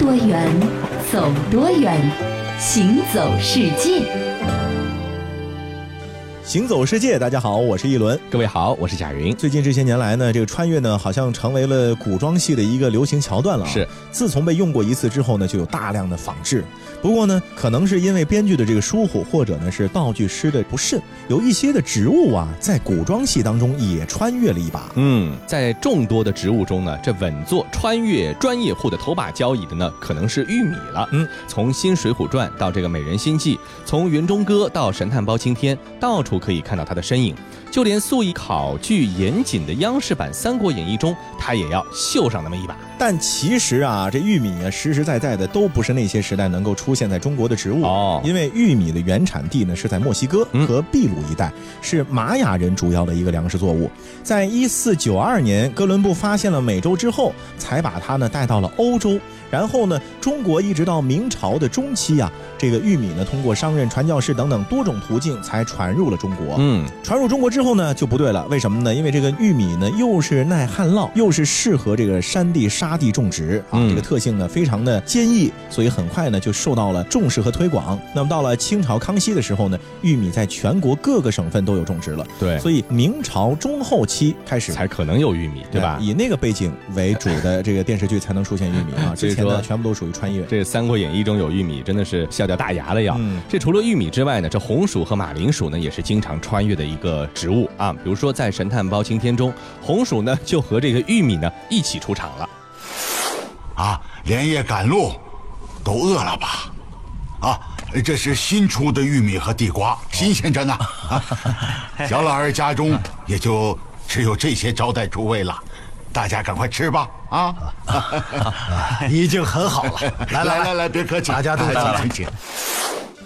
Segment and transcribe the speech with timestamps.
[0.00, 0.42] 多远，
[1.12, 1.94] 走多远，
[2.58, 4.29] 行走世界。
[6.50, 8.18] 行走世界，大家好，我是一轮。
[8.28, 9.32] 各位好，我是贾云。
[9.36, 13.64] 最近这些年来呢，这个穿越呢，好像成为了古装戏的一个流行桥段了。
[13.68, 16.64] 是，自从被用过一次之后呢，就有大量的仿制。
[17.00, 24.90] 不过呢，可能是因为编剧的这个疏忽，或者呢是道具师的不慎，有一些的植物啊，在古装戏当中也穿越了一把。
[24.96, 31.08] 嗯，在众多的植物中呢，这稳坐穿越专业户的头把交椅的呢，可能是玉米了。
[31.12, 33.54] 嗯，从《新水浒传》到这个《美人心计》，
[33.86, 37.34] 从《云中歌》到《神探包青天》，到处可以看到他的身影。
[37.70, 42.76] 就连素以考据严谨的央视版《三国演义》中，他也要秀上那么一把。
[43.00, 48.20] 但其实啊，这玉米啊，实实在在的都不是那些时代能够出现在中国的植物哦。
[48.22, 51.50] 因为玉米的原产地呢是在墨西哥和秘鲁一带，
[51.80, 53.90] 是玛雅人主要的一个粮食作物。
[54.22, 59.18] 在一四九二年，哥伦布发现了美洲之后，才把它呢带到了欧洲。
[59.50, 66.54] 然后呢，中国一直到明朝的中期啊，这个玉米呢，通过商人、传教士等等多种途径才传入了中国。
[66.60, 68.46] 嗯，传入中国之后呢，就不对了。
[68.48, 68.94] 为什么呢？
[68.94, 77.98] 因为这个玉米呢，又是耐旱涝，又是适合这个山地沙地种植啊，这个特性呢，非常的坚毅，所以很快呢，就受到了重视和推广。
[78.14, 82.26] 那么到了清朝康熙的时候呢，玉米在全国各个省份都有种植了。
[82.38, 85.98] 对，所以明朝中后期开始才可能有玉米，对吧？
[86.00, 89.14] 以那个背景为主的这个电视剧才能出现玉米啊。
[89.16, 90.42] 这说全部都属于穿越。
[90.44, 93.18] 这《三国演义》中有玉米，真的是笑掉大牙了要。
[93.48, 97.92] 这除了玉米之外呢，这红薯和马铃薯呢，也是经常穿越的一个植物啊。
[97.92, 102.48] 比如说在《神探包青天》中，红薯呢就和这个玉米呢一起出场了。
[103.80, 105.18] 啊，连夜赶路，
[105.82, 106.48] 都饿了吧？
[107.40, 107.58] 啊，
[108.04, 110.74] 这是新出的玉米和地瓜，新鲜着呢。
[111.08, 111.22] 啊，
[112.06, 115.58] 小老儿家中也就只有这些招待诸位了。
[116.12, 117.08] 大家赶快吃吧！
[117.30, 117.54] 啊，
[119.08, 120.00] 已经很好了。
[120.30, 122.28] 来来来来，别客气，大家都来请。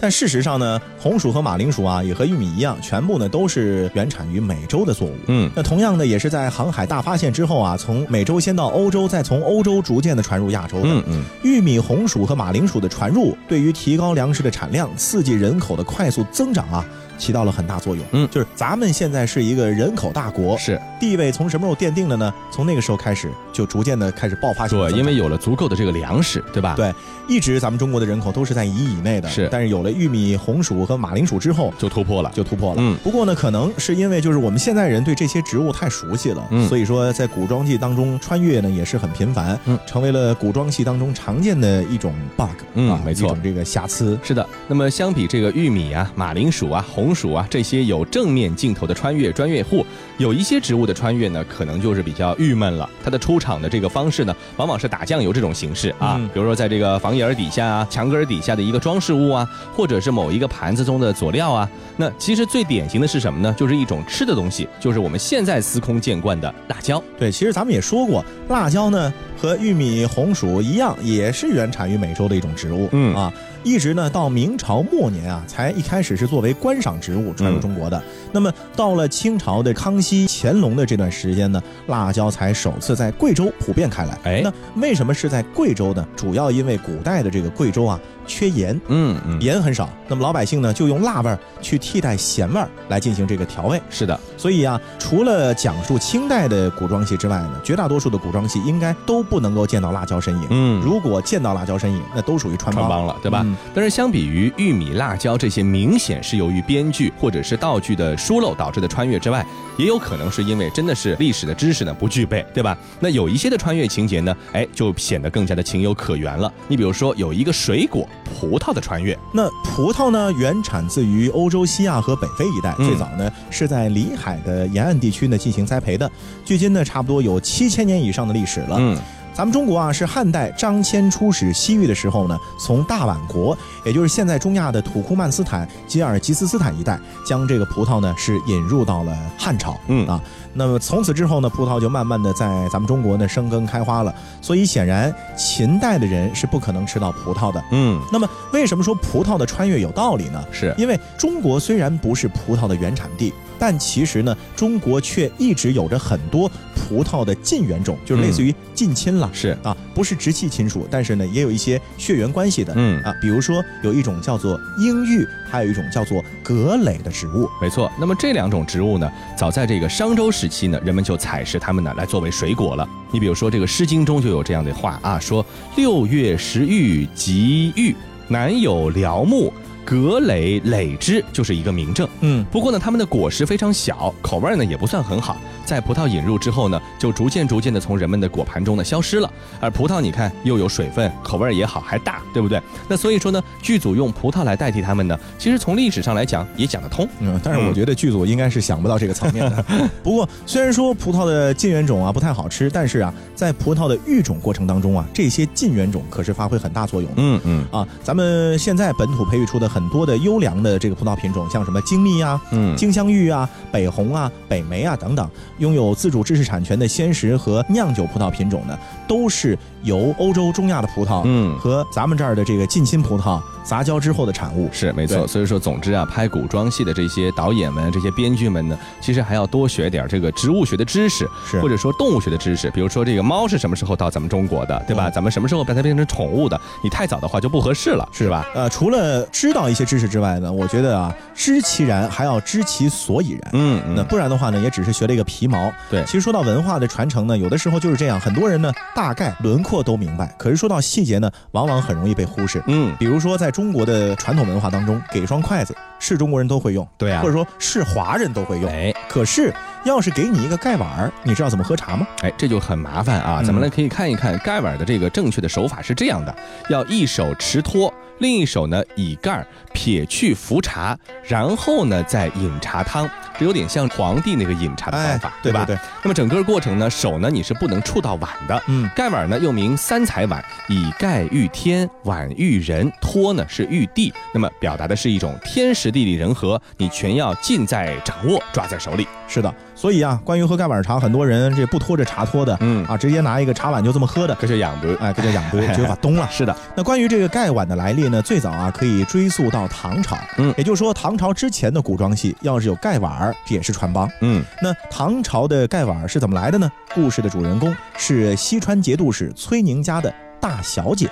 [0.00, 5.14] 但事实上呢，红薯和马铃薯啊，也和玉米一样，全部呢都是原产于美洲的作物。
[5.28, 10.78] 嗯，那同样呢，也是在航海大发现之后啊，从美洲先到欧洲，再从欧洲逐渐的传入亚洲。
[10.82, 16.84] 嗯嗯，玉米、红薯和马铃薯的传入，对于提高粮食的产量、刺激人口的快速增长啊。
[17.18, 22.32] 起到了很大作用，嗯，就是咱们现在是一个人口大国，是地位从什么时候奠定的呢？
[22.50, 24.78] 从那个时候开始，就逐渐的开始爆发性。
[24.78, 26.74] 对，因为有了足够的这个粮食，对吧？
[26.76, 26.92] 对，
[27.28, 29.48] 一直咱们中国的人口都是在一亿以内的，是。
[29.50, 32.76] 但是有了玉米、红薯和马铃薯之后，就突破了，就突破了。
[32.80, 32.96] 嗯。
[33.02, 44.18] 不过呢，可能是因为就是我们现在人对这些植物太熟悉了，嗯，所以说在古装剧当中穿越呢也是很频繁，嗯，成为了古装戏当中常见的一种 bug，嗯，没错，一种这个瑕疵。
[44.22, 44.46] 是的。
[44.68, 47.74] 那么相比这个玉米啊、马铃薯啊、红薯啊这些。
[47.84, 49.84] 有正面镜头的穿越专业户，
[50.16, 52.88] 有一些植物的穿越呢，可能就是比较郁闷了。
[53.02, 61.68] 它的出场的这个方式呢，往往是打酱油这种形式啊，比如说在这个房檐底下啊、墙根底下的一个装饰物啊，或者是某一个盘子中的佐料啊。
[61.96, 63.52] 那其实最典型的是什么呢？
[63.58, 67.02] 就是一种吃的东西，就是我们现在司空见惯的辣椒。
[67.18, 72.88] 对，其实咱们也说过，辣椒呢和玉米、红薯一样，也是原产于美洲的一种植物。
[72.92, 73.32] 嗯啊。
[73.62, 78.02] 一直呢到明朝末年啊，才一开始是作为观赏植物传入中国的。
[78.32, 84.18] 那么到了清朝的康熙、乾隆的这段时间呢，辣椒才首次在贵州普遍开来。
[84.24, 86.06] 哎，那为什么是在贵州呢？
[86.16, 88.00] 主要因为古代的这个贵州啊。
[88.26, 93.80] 缺盐，嗯嗯，盐很少，那么老百姓呢就用辣味儿去替代咸味儿来进行这个调味。
[93.90, 100.46] 是的，所以啊，除了讲述清代的古装戏之外呢，绝大多数的古装戏应该都不能够见到辣椒身影。
[100.50, 103.44] 嗯，如果见到辣椒身影，那都属于穿帮了，对吧？
[103.74, 109.44] 但是相比于玉米、辣椒这些明显是由于编剧或者是道具的疏漏导致的穿越之外，
[109.76, 112.76] 也有可能是因为真的是历史的知识呢不具备，对吧？
[113.00, 116.52] 那有一些的穿越情节呢，哎，就显得更加的情有可原了。
[116.68, 118.08] 你比如说有一个水果。
[118.24, 120.32] 葡萄的穿越，那葡萄呢？
[120.32, 126.10] 原产自于欧洲西亚和北非一带，最早呢是在里海的沿岸地区呢进行栽培的，
[126.44, 128.76] 距今呢差不多有七千年以上的历史了。
[128.78, 128.98] 嗯。
[129.36, 136.96] 咱们中国啊，是汉代张骞出使西域的时候呢，从大宛国，也就是现在中亚的土库曼斯坦、吉尔吉斯斯坦一带，
[137.26, 139.76] 将这个葡萄呢是引入到了汉朝。
[139.88, 140.22] 嗯啊，
[140.54, 144.14] 那么从此之后呢，葡萄就慢慢的在咱们中国呢生根开花了。
[144.40, 147.62] 所以显然秦代的人是不可能吃到葡萄的。
[147.72, 150.42] 嗯，那么为什么说葡萄的穿越有道理呢？
[150.52, 153.32] 是因为中国虽然不是葡萄的原产地。
[153.56, 159.30] 但其实呢，中国却一直有着很多葡萄的近缘种，就是类似于近亲了。
[159.32, 162.72] 是啊，不是直系亲属，但是呢，也有一些血缘关系的。
[162.76, 167.48] 嗯啊，比如说有一种叫做英玉，还有一种叫做葛蕾的植物。
[167.62, 172.86] 没错，那么这两种植物呢，早在这个商周时时期呢，人们就采食它们呢来作为水果了。
[173.10, 175.44] 你比如说这个《诗经》中就有这样的话啊，说
[175.74, 177.96] 六月食玉及玉，
[178.28, 179.50] 南有辽木。
[179.84, 185.36] 葛蕾蕾之就是一个名证，嗯，不过呢，它们的果实非常小，口味呢也不算很好。
[185.64, 189.30] 在葡萄引入之后呢，就逐渐逐渐的从人们的果盘中呢消失了。
[189.60, 192.60] 而葡萄你看又有水分，口味也好，还大，对不对？
[192.88, 197.08] 那所以说呢，剧组用葡萄来代替它们呢，其实从历史上来讲也讲得通。
[197.20, 199.64] 嗯，但是我觉得剧组应该是想不到这个层面的。
[200.02, 207.10] 不过虽然说葡萄的近缘种啊不太好吃，但是啊，在葡萄的育种过程当中啊，这些近缘种可是发挥很大作用。
[207.16, 215.28] 嗯嗯啊，咱们现在本土培育出的很多的优良的这个葡萄品种，像什么精密啊、嗯、金镶玉啊、北红啊、北梅啊等等。
[215.58, 218.78] 拥有自主知识产权的鲜食和酿酒葡萄品种呢，
[219.08, 223.42] 都是由欧洲、中亚的葡萄，嗯，和咱们这儿的这个近亲葡萄。
[223.64, 232.70] 杂交之后的产物是没错，所以说，总之啊，拍古装戏的这些导演们、这些编剧们呢，其实还要多学点这个植物学的知识，是或者说动物学的知识。
[232.70, 235.08] 比如说，这个猫是什么时候到咱们中国的，对吧？
[235.08, 236.60] 咱们什么时候把它变成宠物的？
[236.82, 238.46] 你太早的话就不合适了，是吧？
[238.54, 243.50] 呃，除了知道一些知识之外呢，我觉得啊，知其然还要知其所以然。
[243.54, 245.72] 嗯，那不然的话呢，也只是学了一个皮毛。
[245.90, 252.62] 对，其实说到文化的传承呢，有的时候就是这样，很多人呢大概轮廓都明白，可是说到细节呢，往往很容易被忽视。
[252.66, 254.34] 嗯，比如说在中国的传。
[254.34, 258.68] 统文化当中，给一双筷子是中国人都会用，对啊，或者说是华人都会用。
[258.68, 259.54] 哎，可是
[259.84, 262.04] 要是给你一个盖碗儿，你知道怎么喝茶吗？
[262.22, 263.40] 哎，这就很麻烦啊。
[263.44, 266.34] 咱们来可以看一看盖碗的这个正确的手法是这样的：
[266.68, 273.08] 要一手持托，另一手呢以盖撇去浮茶，然后呢再饮茶汤。
[273.36, 275.64] 这有点像皇帝那个饮茶的方法，对吧？
[275.64, 275.76] 对。
[276.02, 278.62] 那么整个过程呢，手呢你是不能触到碗的。
[278.68, 278.88] 嗯。
[278.94, 284.14] 盖碗呢又名三彩碗，以盖喻天，碗喻人，托呢是喻地。
[284.32, 289.08] 那么表达的是一种天时地利人和，你全要尽在掌握，抓在手里。
[289.26, 289.52] 是的。
[289.74, 296.28] 所以啊，关于喝盖碗茶，很多人这不拖着茶托的，嗯啊，直接拿一个茶碗就这么喝的，这叫养杯，哎，这叫养杯， 就把东了。
[296.30, 296.56] 是的。
[296.76, 304.44] 那关于这个盖碗的来历呢，最早啊可以追溯到唐朝，嗯，也就是说唐朝之前的古装戏要是有盖碗，这也是穿帮，嗯。
[304.62, 306.70] 那唐朝的盖碗是怎么来的呢？
[306.94, 311.10] 故事的主人公是西川节度使崔宁家的大小姐。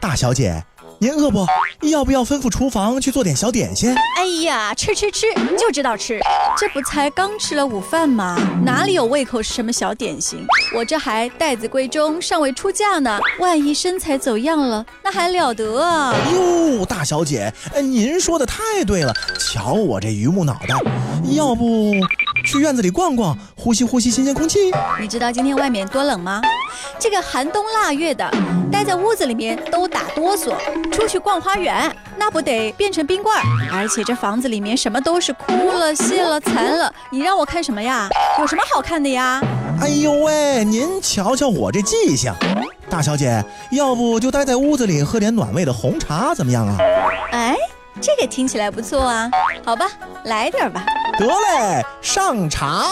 [0.00, 0.62] 大小姐。
[1.02, 1.44] 您饿不？
[1.80, 3.92] 要不要吩咐厨房去做点小点心？
[4.16, 5.26] 哎呀，吃吃吃，
[5.58, 6.20] 就知道吃。
[6.56, 8.38] 这不才刚吃了午饭吗？
[8.64, 10.46] 哪里有胃口吃什么小点心？
[10.76, 13.18] 我这还待字闺中，尚未出嫁呢。
[13.40, 16.14] 万一身材走样了，那还了得啊！
[16.32, 17.52] 哟，大小姐，
[17.82, 19.12] 您说的太对了。
[19.40, 20.76] 瞧我这榆木脑袋，
[21.32, 21.90] 要不
[22.42, 24.72] 去院子里逛逛，呼吸呼吸新鲜空气？
[25.00, 26.40] 你知道今天外面多冷吗？
[26.98, 28.28] 这个寒冬腊月的，
[28.70, 30.52] 待在屋子里面都打哆嗦。
[30.90, 33.42] 出去逛花园，那不得变成冰棍儿？
[33.72, 38.08] 而且这房子里面什么都是枯了、谢了、残了，你让我看什么呀？
[38.38, 39.40] 有什么好看的呀？
[39.80, 42.32] 哎呦喂，您瞧瞧我这记性，
[42.88, 46.76] 大小姐，要不就待在屋子里喝点暖胃的红茶，怎么样啊？
[47.32, 47.56] 哎，
[48.02, 49.30] 这个听起来不错啊。
[49.64, 49.88] 好吧，
[50.24, 50.84] 来点吧。
[51.18, 52.88] 得嘞，上茶。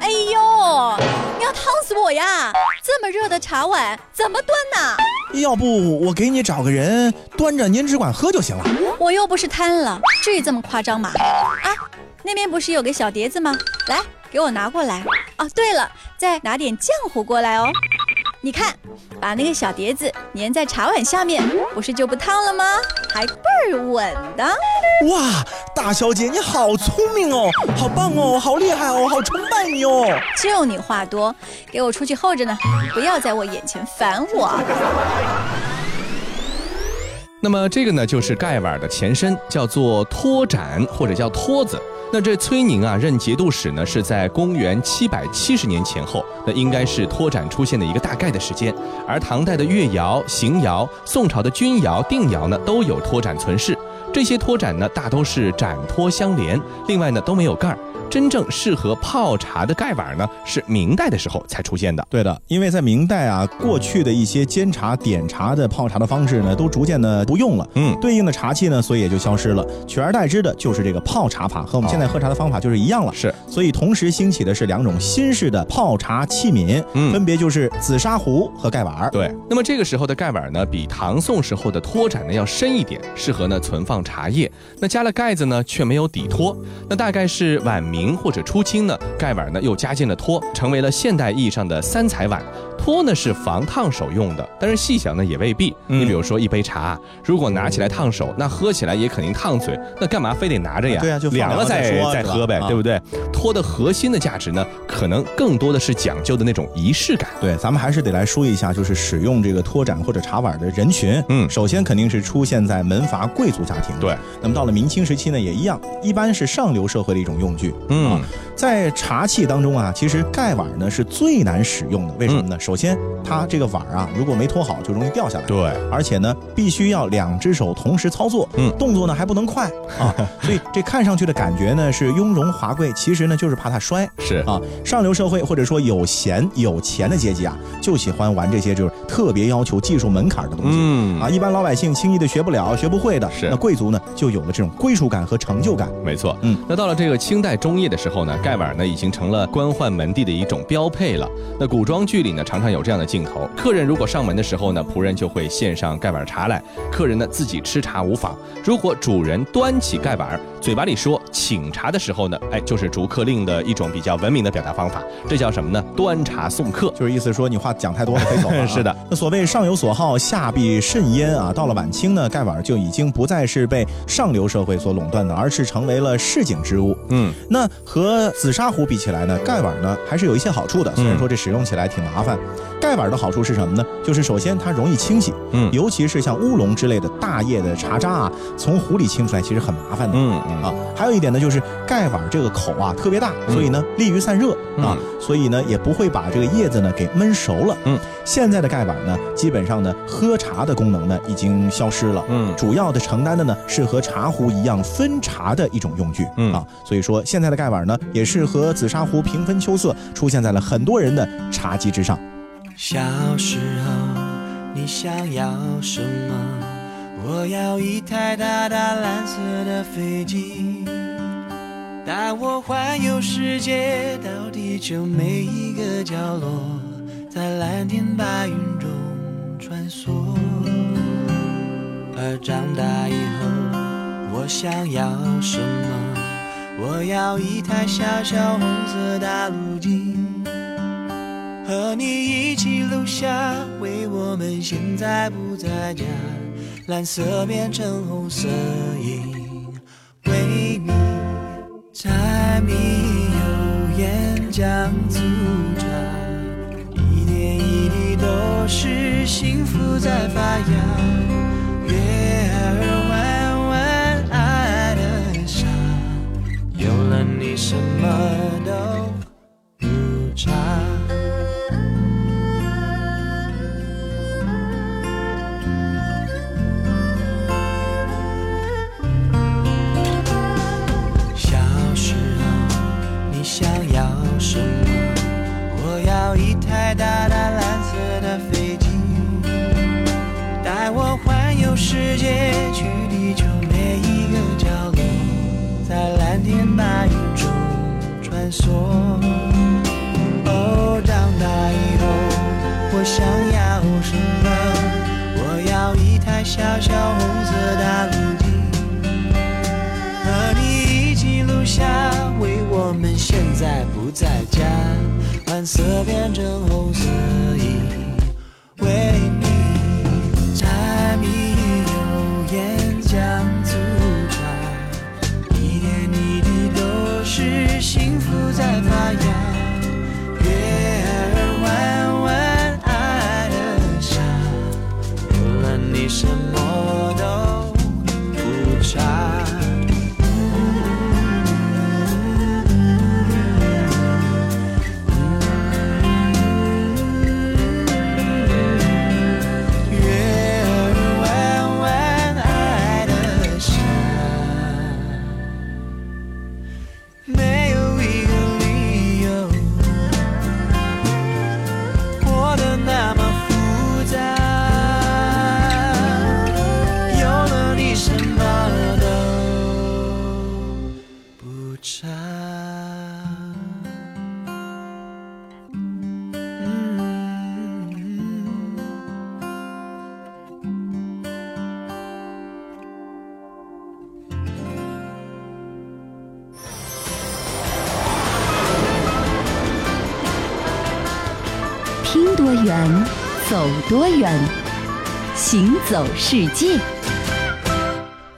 [0.00, 0.96] 哎呦，
[1.38, 2.52] 你要烫死我呀！
[2.82, 4.96] 这么热的茶碗怎么端呢？
[5.40, 8.64] 要不我给你找个人端着，您只管喝就行了。
[8.98, 11.10] 我又不是贪了，至于这么夸张吗？
[11.62, 11.72] 啊，
[12.22, 13.56] 那边不是有个小碟子吗？
[13.88, 15.02] 来，给我拿过来。
[15.38, 17.72] 哦，对了，再拿点浆糊过来哦。
[18.44, 18.74] 你看，
[19.18, 22.62] 把那个小碟子粘在茶碗下面，不是就不烫了吗？
[23.08, 23.32] 还倍
[23.72, 24.44] 儿稳的。
[25.08, 25.42] 哇，
[25.74, 30.14] 大小姐你好聪明哦，好棒哦，好厉害哦，好崇拜你哦。
[30.42, 31.34] 就你话多，
[31.72, 32.54] 给我出去候着呢，
[32.92, 34.60] 不要在我眼前烦我。
[37.44, 41.78] 那么这个呢，就是盖碗的前身，叫做托盏或者叫托子。
[42.10, 48.74] 那这崔宁啊，任节度使呢，是在公元七百七十年前后，那应该是托盏出现的一个大概的时间。
[49.06, 53.73] 而唐代的越窑、邢窑、宋朝的钧窑、定窑呢，都有托盏存世。
[54.14, 57.76] 这些托盏呢，大都是盏托相连，另外呢都没有盖儿。
[58.08, 62.06] 真正适合泡茶的盖碗呢，是明代的时候才出现的。
[62.08, 67.68] 对的，因为在明代啊，过去的一些煎茶、点茶的泡茶的方式呢，都逐渐的不用了。
[67.74, 73.12] 嗯，对应的茶器呢，所以也就消失了，取而代之的就是这个泡茶法，和我们现在喝茶的方法就是一样了。
[73.12, 79.10] 是，所以同时兴起的是两种新式的泡茶器皿，嗯，分别就是紫砂壶和盖碗。
[79.10, 86.56] 对，那么这个时候的盖碗呢，比唐宋时候的托盏呢要深一点，适合呢存放茶叶，那加了盖子呢，却没有底托。
[86.88, 92.42] 那大概是晚明或者初清呢，盖碗呢又加进了托，成为了现代意义上的三彩碗。
[92.76, 95.74] 托呢是防烫手用的，但是细想呢也未必。
[95.86, 101.00] 你比如说一杯茶，如果拿起来烫手，那喝起来也肯定烫嘴，那干嘛非得拿着呀？
[101.00, 101.82] 对呀，就凉了再
[102.12, 103.00] 再喝呗，对不对？
[103.32, 107.30] 托的核心的价值呢，可能更多的是讲究的那种仪式感。
[107.40, 111.22] 对，咱们还是得来说一下，就是使用这个托盏或者茶碗的人群。
[111.30, 113.93] 嗯，首先肯定是出现在门阀贵族家庭。
[114.00, 117.74] 对，那么到了明清时期呢，也一样，一般是上流社会的一种用具。
[117.88, 118.20] 嗯，
[118.54, 122.58] 在茶器当中啊，其实盖碗呢是最难使用的，为什么呢？
[122.58, 125.44] 首先它这个碗啊，如果没托好，就容易掉下来。
[125.44, 125.58] 对，
[125.90, 129.66] 而且呢，必须要两只手同时操作，嗯，动作呢还不能快
[129.98, 134.08] 啊， 所以这看上去的感觉呢是雍容华贵，其实呢就是怕它摔。
[134.18, 140.78] 是啊，上流社会或者说有闲有钱的阶级啊，就喜欢玩这些就是特别要求技术门槛的东西。
[140.80, 143.30] 嗯啊，一般老百姓轻易的学不了、学不会的。
[143.30, 145.88] 是那贵族呢，就有了这种归属感和成就感。
[146.04, 151.26] 没错，嗯，那到了这个清代中叶的时候呢，盖碗呢已经成了官宦门第的一种标配了。
[151.58, 158.36] 那古装剧里呢，常常有这样的镜头：客人如果上门的时候呢，仆人就会献上盖碗茶来，客人呢自己吃茶无妨。
[158.62, 165.02] 如果主人端起盖碗，嘴巴里说请茶的时候呢，哎，就是逐客令的一种比较文明的表达方法。
[165.26, 165.82] 这叫什么呢？
[165.96, 168.66] 端茶送客，就是意思说你话讲太多了，可以走了。
[168.68, 171.50] 是的，那所谓上有所好，下必甚焉啊。
[171.50, 176.94] 到了晚清呢，盖碗就已经不再是被上流社会所垄断的，而是成为了市井之物。
[177.08, 180.94] 嗯，那和紫砂壶比起来呢，盖碗呢还是有一些好处的。
[180.96, 182.38] 虽然说这使用起来挺麻烦，
[182.84, 183.82] 盖碗的好处是什么呢？
[184.04, 190.14] 就是首先它容易清洗，嗯，尤其是像乌龙之类的大叶的茶渣啊，从壶里清出来其实很麻烦的。
[190.14, 197.74] 嗯嗯啊，还有一点呢，就是盖碗这个口啊特别大，所以呢利于散热啊，所以呢也不会把这个叶子呢给闷熟了。
[197.86, 202.22] 嗯，现在的盖碗呢，基本上呢喝茶的功能呢已经消失了。
[202.28, 206.26] 嗯，主要的承担的呢是和茶壶一样分茶的一种用具。
[206.36, 212.18] 嗯啊，所以说现在的盖碗呢也是和紫砂壶平分秋色，出现在了很多人的茶几之上。
[212.76, 212.98] 小
[213.38, 213.92] 时候
[214.74, 216.34] 你想要什么？
[217.24, 220.84] 我要一台大大蓝色的飞机，
[222.04, 226.62] 带我环游世界，到地球每一个角落，
[227.30, 228.90] 在蓝天白云中
[229.58, 230.36] 穿梭。
[232.16, 233.46] 而长大以后，
[234.36, 235.08] 我想要
[235.40, 236.18] 什么？
[236.80, 240.13] 我要一台小小红色大陆机，
[241.66, 246.04] 和你一起留下为我们现在不在家，
[246.88, 248.46] 蓝色变成红色
[249.00, 249.72] 因
[250.26, 250.82] 为你
[251.92, 255.20] 柴米油盐酱醋
[255.78, 255.86] 茶，
[257.10, 258.26] 一点一滴都
[258.68, 260.66] 是幸福在发芽，
[261.88, 261.94] 月
[262.52, 263.72] 儿弯弯
[264.30, 265.00] 爱的
[265.46, 265.66] 傻，
[266.76, 268.02] 有了你什么
[268.66, 269.13] 都
[303.04, 304.48] 想要什么？
[305.36, 308.44] 我要一台小小红色大陆机。
[310.24, 310.26] 和
[310.58, 310.60] 你
[311.10, 311.84] 一起录下
[312.40, 314.64] 为我们现在不在家，
[315.46, 316.83] 蓝色变成红
[392.64, 393.04] 远，
[393.50, 394.32] 走多远，
[395.36, 396.78] 行走世界。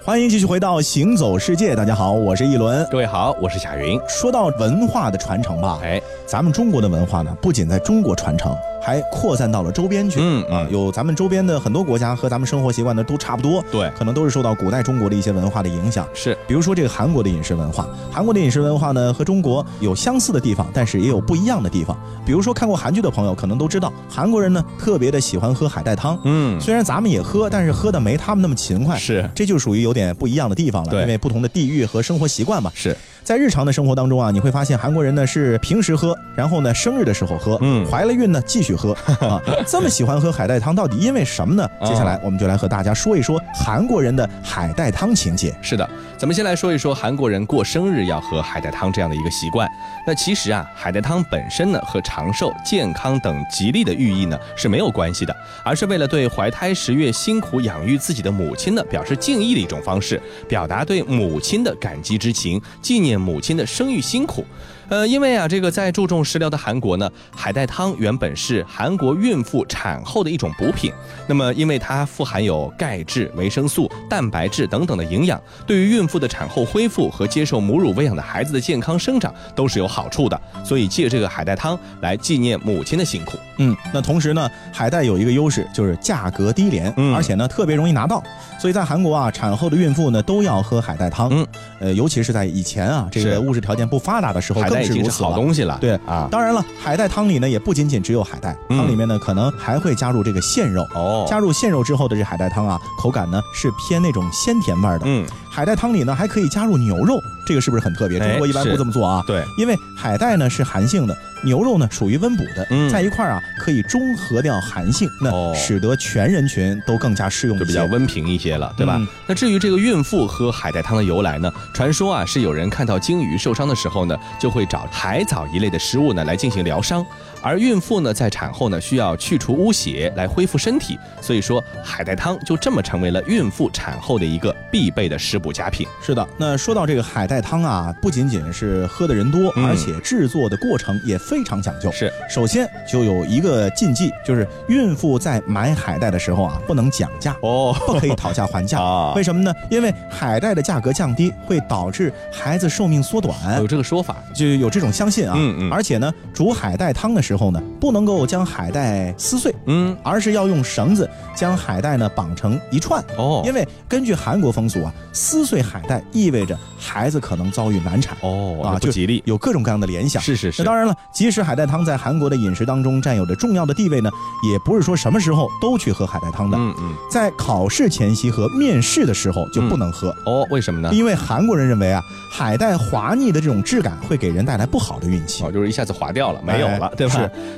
[0.05, 2.85] 欢迎继续回到《行走世界》，大家好，我是一轮。
[2.91, 4.01] 各位好，我是贾云。
[4.09, 8.53] 说到文化的传承吧，哎，咱们中国的文化呢，不仅在中国传承。
[8.87, 16.07] 还扩散到了周边去，嗯啊，有咱们周边的很多国家和咱们生活习惯呢都差不多，对，可能都是受到古代中国的一些文化的影响。
[16.15, 21.99] 是，比如说这个韩国的饮食文化，韩国的饮食文化呢和中国有相似的地方，但是也有不一样的地方。
[22.25, 32.97] 比如说看过韩剧的朋友可能都知道，韩国人呢特别的喜欢喝海带汤，嗯，虽然咱们也喝，但是喝的没他们那么勤快，是，这就属于有点不一样的地方了，对，因为不同的地域和生活习惯嘛，是。
[33.25, 38.93] 在日常的生活当中啊，你会发现韩国人呢是平时喝，然后呢生日的时候喝，嗯，怀了孕呢继续喝
[39.27, 41.69] 啊，这么喜欢喝海带汤，到底因为什么呢？
[41.85, 45.53] 接下来我们就来和大家说一说韩国人的海带汤情节。
[45.61, 49.69] 是的，咱们先来说一说韩国人过生日要喝海带汤这样的一个习惯。
[50.07, 63.17] 那其实啊，海带汤本身呢和长寿、健康等吉利的寓意呢是没有关系的，而是为了对怀胎十月辛苦养育自己的母亲呢表示敬意的一种方式，表达对母亲的感激之情，纪念。
[63.17, 64.45] 母亲的生育辛苦。
[64.89, 70.93] 呃，因为啊，这个在注重食疗的韩国呢，海带汤原本是韩国孕妇产后的一种补品。
[71.27, 80.41] 那么，因为它富含有钙质、维生素、蛋白质等等的营养，对于孕妇的产后恢复和接受母乳喂养的孩子的健康生长都是有好处的。
[80.65, 83.37] 所以，借这个海带汤来纪念母亲的辛苦。
[83.59, 88.23] 嗯，那同时呢，海带有一个优势就是价格低廉，嗯而且呢特别容易拿到。
[88.61, 91.29] 所以在韩国啊，产后的孕妇呢都要喝海带汤。
[91.33, 91.47] 嗯，
[91.81, 94.63] 呃，尤其是在以前啊，这个物质条件不发达的时候。
[94.83, 101.27] 已经是好东西了，对啊，当然了，海带汤里呢也不仅仅只有海带，汤里面呢可能还会加入这个鲜肉哦。
[101.29, 105.03] 加入鲜肉之后的这海带汤啊，口感呢是偏那种鲜甜味的。
[105.05, 108.19] 嗯，海带汤里呢还可以加入牛肉，这个是不是很特别？
[108.19, 109.23] 中国一般不这么做啊。
[109.27, 111.17] 对，因为海带呢是寒性的。
[111.45, 119.01] 牛肉呢属于温补的，在一块儿啊可以中和掉寒性，那使得全人群都更加适用，就比较温平一些了，对吧？
[119.27, 121.53] 那至于这个孕妇喝海带汤的由来呢？
[121.75, 127.05] 传说啊是有人看到鲸鱼受伤的时候呢，就会找海藻一类的食物呢来进行疗伤。
[127.43, 135.87] 而孕妇呢，在产后呢，需要去除污血来恢复身体，所以说海带汤就这么成为了孕妇产后的一个必备的食补佳品。
[136.03, 141.91] 是的，那说到这个海带汤啊，不仅仅是喝的人多，而且制作的过程也非常讲究。
[141.93, 149.13] 是，首先就有一个禁忌，就是孕妇在买海带的时候啊，不能讲价哦，不可以讨价还价 啊。
[149.15, 149.55] 为什么呢？
[149.71, 155.35] 因为海带的价格降低会导致孩子寿命缩短，有这个说法，就有这种相信啊。
[155.37, 155.71] 嗯嗯。
[155.73, 157.36] 而且呢，煮海带汤的时候。
[157.37, 163.43] 后呢，不能够将海带撕碎，嗯，而是要用绳子将海带呢绑成一串哦。
[163.45, 170.23] 因为根据韩国风俗啊，撕碎海带意味着孩子可能遭遇难产哦，啊，不吉利，有各种各样的联想。
[170.23, 170.63] 是是是。
[170.63, 174.11] 那当然了，即使海带汤在韩国的饮食当中占有着重要的地位呢，
[174.51, 176.57] 也不是说什么时候都去喝海带汤的。
[176.59, 176.95] 嗯嗯。
[177.11, 180.47] 在考试前夕和面试的时候就不能喝哦。
[180.51, 180.91] 为什么呢？
[180.93, 187.15] 因为韩国人认为啊，海带滑腻的这种质感会给人带来不好的运气哦，就是一下子滑掉了，没有了，对吧？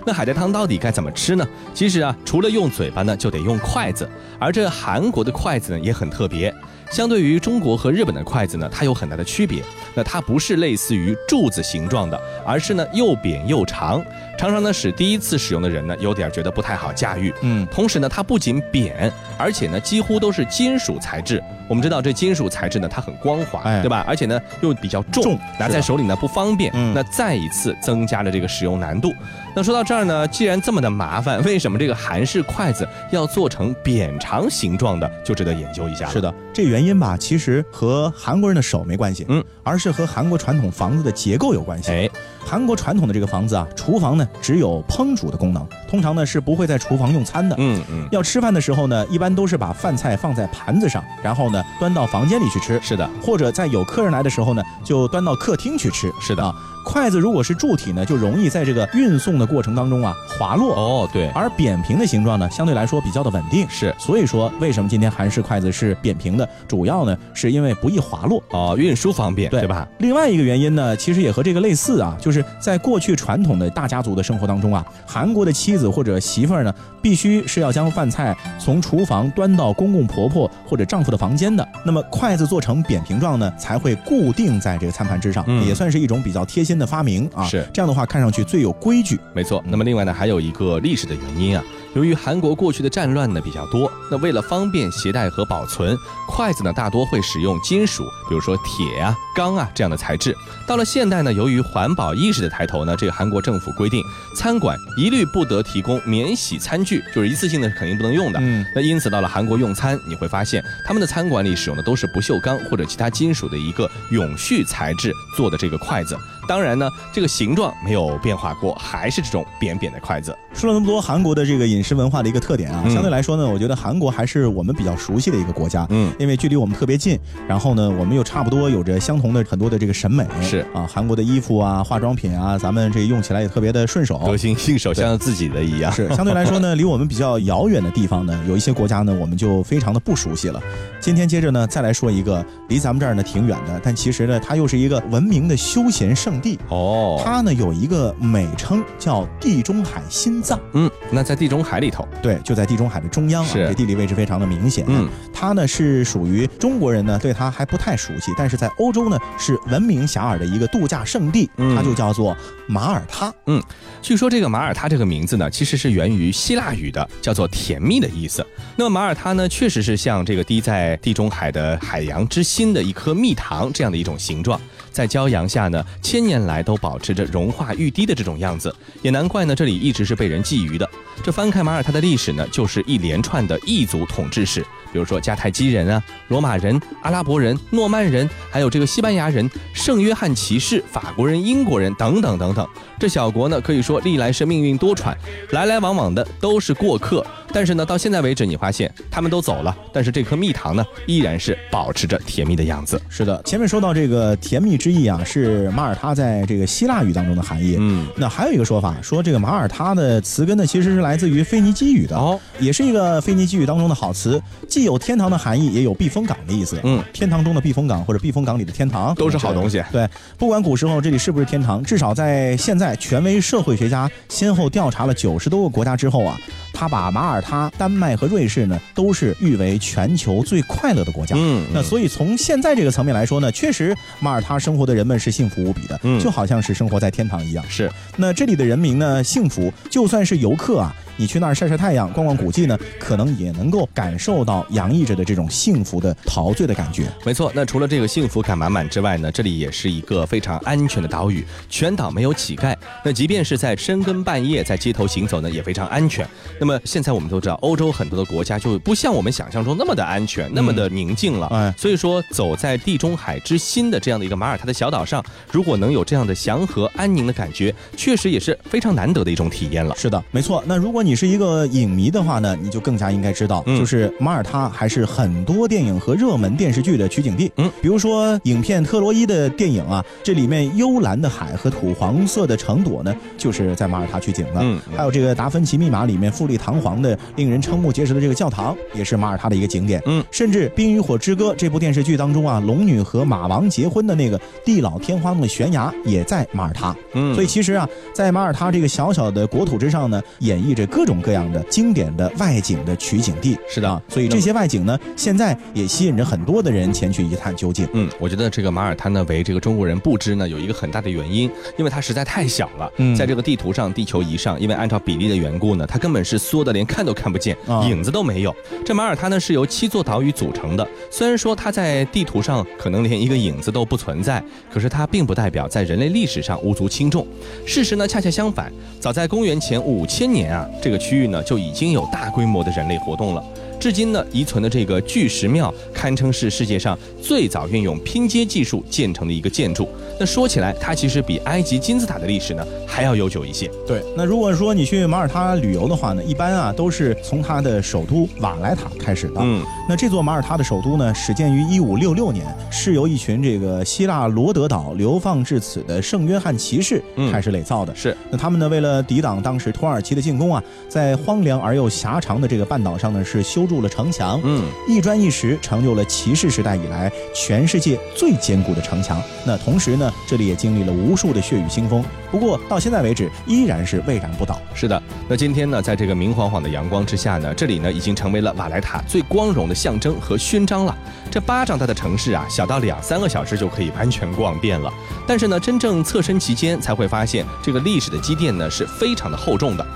[0.07, 1.47] 那海带汤到底该怎么吃呢？
[1.75, 4.09] 其实啊，除了用嘴巴呢，就得用筷子。
[4.39, 6.55] 而这韩国的筷子呢，也很特别。
[6.91, 9.63] 相对于中国和日本的筷子呢，它有很大的区别。
[9.95, 14.03] 那它不是类似于柱子形状的，而是呢又扁又长，
[14.39, 17.33] 常常呢使第一次使用的人呢有点觉得不太好驾驭。
[17.43, 21.43] 嗯，同时呢它不仅扁，而且呢几乎都是金属材质。
[21.69, 24.05] 我们知道这金属材质呢，它很光滑，对吧？
[24.09, 26.73] 而且呢又比较重，拿在手里呢不方便。
[26.95, 29.13] 那再一次增加了这个使用难度。
[29.55, 36.09] 那说到这儿呢，既然这么的麻烦，为什么这个韩式筷子要做成扁长形状的，就值得研究一下。
[36.09, 41.93] 是的，这原因吧，其实和韩国人的手没关系，嗯，而是和韩国传统房子的结构有关系。
[41.93, 42.09] 哎。
[42.49, 47.55] 韩国传统的这个房子啊，厨房呢只有烹煮的功能，通常呢是不会在厨房用餐的。
[47.59, 52.81] 嗯嗯，要吃饭的时候呢，一般都是把饭菜放在盘子上，然后呢端到房间里去吃。
[52.83, 56.11] 是的，或者在有客人来的时候呢，就端到客厅去吃。
[56.23, 56.55] 是的。
[56.85, 61.29] 筷子如果是柱体呢，就容易在这个运送的过程当中啊滑落哦，对。
[61.35, 63.95] 而扁平的形状呢，相对来说比较的稳定，是。
[63.99, 66.49] 所以说，为什么今天韩式筷子是扁平的？
[66.67, 69.87] 主要呢是因为不易滑落哦，运输方便，对吧？
[69.99, 81.69] 另外一个原因呢，其实也和这个类似啊，就是在过去传统的大家族的生活当中啊，韩国的妻子或者媳妇儿呢，必须是要将饭菜从厨房端到公公婆婆或者丈夫的房间的。
[81.85, 86.79] 那么筷子做成扁平状呢，才会固定在这个餐盘之上，也算是一种比较贴心。
[86.79, 89.19] 的发明啊，是这样的话，看上去最有规矩。
[89.35, 89.61] 没错。
[89.67, 95.99] 那么另外呢，还有一个历史的原因啊，由于韩国过去的战乱呢比较多，那为了方便携带和保存，
[96.29, 100.37] 筷子呢大多会使用金属，比如说铁啊、钢啊这样的材质。
[100.67, 104.03] 到了现代呢，由于环保意识的抬头呢，这个韩国政府规定，
[104.37, 108.39] 餐馆一律不得提供免洗餐具，就是一次性的肯定不能用的。
[108.41, 116.17] 嗯，那因此到了韩国用餐，你会发现他们的餐馆里使用的都是不锈钢或者其他金属的一个永续材质做的这个筷子。
[116.49, 120.35] 当然呢，这个形状没有变化过，还是这种扁扁的筷子。
[120.55, 125.87] 说了那么多韩国的这个饮食文化的一个特点啊，相对来说呢，我觉得韩国还是我们比较熟悉的一个国家。
[125.91, 130.27] 嗯，因为距离我们特别近，然后呢，我们又差不多有着相同的很多的这个审美。
[130.41, 135.93] 是啊，韩国的衣服啊、化妆品啊，咱们这用起来也特别的顺手，得心应手，像自己的一样。
[135.93, 140.61] 是相对来说呢，离我们比较遥远的地方呢，有一些国家呢，我们就非常的不熟悉了。
[140.99, 146.59] 今天接着呢，再来说一个离咱们这儿呢挺远的，但其实呢，它又是一个文明的休闲胜地。
[146.69, 147.21] 哦。
[147.25, 154.85] 它呢有一个美称叫地中海心脏，嗯，那在地中海里头，对，就在地中海的中央啊，这地理位置非常的明显。
[154.89, 155.09] 嗯，
[155.41, 163.33] 它呢是属于中国人呢对它还不太熟悉，但是在欧洲呢是闻名遐迩的一个度假胜地，它就叫做马耳他。
[163.47, 163.63] 嗯，
[164.03, 168.45] 据说这个马耳他这个名字呢其实是源于希腊语的，叫做甜蜜的意思。
[168.75, 174.61] 那么马耳他呢确实是像这个滴在地中海的海洋之心的一颗蜜糖这样的一种形状。
[174.91, 180.89] 在骄阳下呢，千年来都保持着融化欲滴的这种样子，也难怪呢，这里一直是被人觊觎的。
[181.23, 192.67] 这翻开马耳他的历史呢，就是一连串的异族统治史，比如说迦太基人啊、罗马人、阿拉伯人、诺曼人，还有这个西班牙人、圣约翰骑士、法国人、英国人等等等等。
[192.99, 195.15] 这小国呢，可以说历来是命运多舛，
[195.51, 197.25] 来来往往的都是过客。
[197.51, 203.01] 但是呢，到现在为止，你发现他们都走了，但是这颗蜜糖呢，依然是保持着甜蜜的样子。
[203.09, 207.77] 是的，前面说到这个甜蜜之意啊，是马耳他在这个希腊语当中的含义。
[207.79, 216.81] 嗯，那还有一个说法，说这个马耳他的词根呢，其实是来自于腓尼基语的，哦，也是一个腓尼基语当中的好词，既有天堂的含义，也有避风港的意思。
[216.85, 219.83] 嗯，天堂中的避风港或者避风港里的天堂都是好东西。
[219.93, 226.39] 对，不管古时候这里是不是天堂，至少在现在，权威社会学家先后调查了九十多个国家之后啊。
[226.79, 231.35] 他把马耳他、丹麦和瑞士呢，都是誉为全球最快乐的国家。
[231.37, 237.65] 嗯，那所以从现在这个层面来说呢，确实马耳他生活的人们是幸福无比的，嗯就好像是生活在天堂一样。
[237.69, 240.95] 是，那这里的人民呢，幸福，就算是游客啊。
[241.21, 247.09] 你去那儿晒晒太阳、逛逛古迹呢，可能也能够感受到洋溢着的这种幸福的陶醉的感觉。
[247.25, 252.73] 没错，那除了这个幸福感满满之外呢，这里也是一个非常安全的岛屿，全岛没有乞丐。
[253.05, 256.25] 那即便是在深更半夜在街头行走呢，也非常安全。
[256.61, 261.49] 那么现在我们都知道，欧洲很多的国家就不像我们想象中那么的安全、那么的宁静了。
[261.49, 269.97] 哎，所以说走在地中海之心的这样的一个马耳他的小岛上，如果能有这样的祥和安宁的感觉，确实也是非常难得的一种体验了。
[269.97, 270.63] 是的，没错。
[270.65, 277.51] 那如果你你是一个影迷的话呢，你就更加应该知道，就是马耳他还是很多电影和热门电视剧的取景地。
[277.57, 284.61] 嗯，比如说影片《特洛伊》的电影啊，这里面幽蓝的海和土黄色的城垛呢，就是在马耳他取景的。
[284.61, 290.03] 嗯，还有这个《达芬奇密码》里面富丽堂皇的、令人瞠目结舌的这个教堂，也是马耳他的一个景点。
[290.07, 296.95] 嗯，甚至《冰与火之歌》这部电视剧当中啊，龙女和马王结婚的那个地老天荒的悬崖也在马耳他。
[297.15, 300.89] 嗯，所以其实啊，在马耳他这个小小的国土之上呢，演绎着。
[300.99, 307.87] 各种各样的经典的外景的取景地，是的，所以这些外景呢，现在也吸引着很多的人前去一探究竟。
[307.93, 312.91] 嗯，我觉得这个马耳他呢为这个中国人不知呢，有一个很大的原因，因为它实在太小了。
[312.97, 317.57] 嗯，在这个地图上，地球仪上，因为按照比例的缘故呢，它根本是缩的连看都看不见，
[317.89, 318.55] 影子都没有。
[318.85, 327.27] 这马耳他呢是由七座岛屿组成的，虽然说它在地图上可能连一个影子都不存在，可是它并不代表在人类历史上无足轻重。
[327.67, 330.67] 事实呢恰恰相反，早在公元前五千年啊。
[330.81, 333.43] 这个区域呢，就已经有大规模的人类活动了。
[333.81, 339.89] 至今呢，遗存的这个巨石庙堪称是世界上最早运用拼接技术建成的一个建筑。
[340.19, 343.71] 那说起来，它其实比埃及金字塔的历史呢还要悠久一些。
[343.87, 349.41] 对，那如果说你去马耳他旅游的话呢，一般啊都是从它的首都瓦莱塔开始的。
[349.41, 357.95] 嗯，那这座马耳他的首都呢，始建于一五六六年，是由一群这个希腊罗德岛流放至此的圣约翰骑士开始垒造的。
[357.95, 363.69] 是，那他们呢，为了抵挡当时土耳其的进攻啊，在荒凉而又狭长的这个半岛上呢，是修。
[363.69, 369.23] 筑了城墙，嗯，一砖一石成就了骑士时代以来全世界最坚固的城墙。
[369.45, 374.61] 那同时呢，这里也经历了无数的血雨腥风，不过到现在为止依然是巍然不倒。
[374.75, 380.97] 是的，那今天呢，在这个明晃晃的阳光之下呢，这里呢已经成为了瓦莱塔最光荣的象征和勋章了。
[381.31, 384.93] 这巴掌大的城市啊，小到两三个小时就可以完全逛遍了。
[385.27, 389.87] 但是呢，真正侧身其间，才会发现这个历史的积淀呢是非常的厚重的。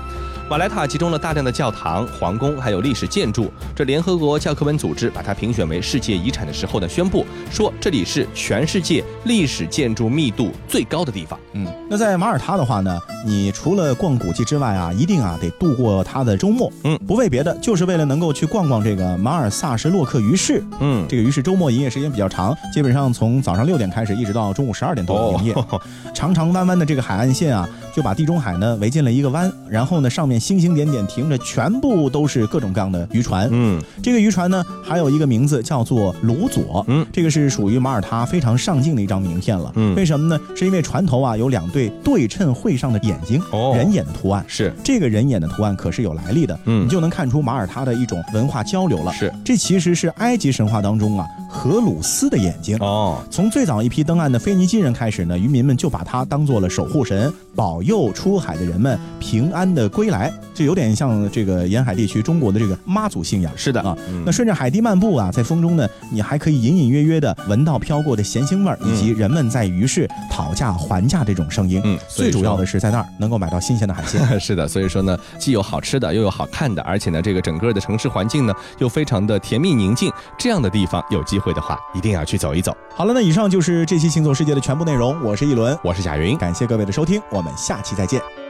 [0.49, 3.51] 马来塔集中了大量的教堂、皇宫，还有历史建筑。
[3.73, 11.39] 这联合国教科文组织把它评选为世界遗产的时候呢，宣布说这里是全世界历史建筑密度最高的地方。
[11.53, 16.71] 嗯，那在马耳他的话呢，你除了逛古迹之外啊，一定啊得度过它的周末。
[16.83, 20.63] 嗯，不为别的，就是为了能够去逛逛这个马尔萨什洛克鱼市。
[20.81, 25.55] 嗯，这个鱼市周末营业时间比较长，基本上从早上六点开始，一直到中午十二点都营业。
[26.13, 33.47] 长长弯弯的这个海岸线啊，就把地中海呢围进了一个湾，然后呢上面星星点点停着，全部都是各种各样的渔船。
[33.51, 36.83] 嗯，这个渔船呢还有一个名字叫做卢佐。
[36.87, 39.71] 嗯，这个是属于马耳他非常上镜的一张名片了。
[39.75, 40.41] 嗯，为什么呢？
[40.55, 44.43] 是因为船头啊有两对对称会上的眼睛，哦人眼的图案。
[44.47, 46.59] 是这个人眼的图案可是有来历的。
[46.65, 49.13] 嗯，你就能看出马耳他的一种文化交流了。
[49.13, 52.75] 是，这其实是埃及神话当中啊荷鲁斯的眼睛。
[52.79, 63.51] 哦，从最早一批登岸的腓尼基人开始呢，渔民们就把它当做了守护神，保佑出海的人们平安的归来，就有点像这个沿海地区中国的这个妈祖信仰。
[63.55, 71.81] 是的啊，那顺着海堤漫步啊，在风中呢，你还可以隐隐约约的闻到飘过的咸腥味儿，以及人们在鱼市讨价还价这种声音。
[71.83, 74.21] 嗯，最主要的是在那儿能够买到新鲜的海鲜。
[74.39, 80.11] 是的，所以说呢，既有好吃的，又有好看的，而且呢，这个整个的城市环境呢，又非常的甜蜜宁静。
[80.37, 82.75] 这样的地方，有机会的话，一定要去走一走。
[82.95, 85.15] 好了，那以上就是这期行走世界的全部内容。
[85.23, 88.42] 我是一轮，我是贾云，感谢各位的收听，我们下下期再见。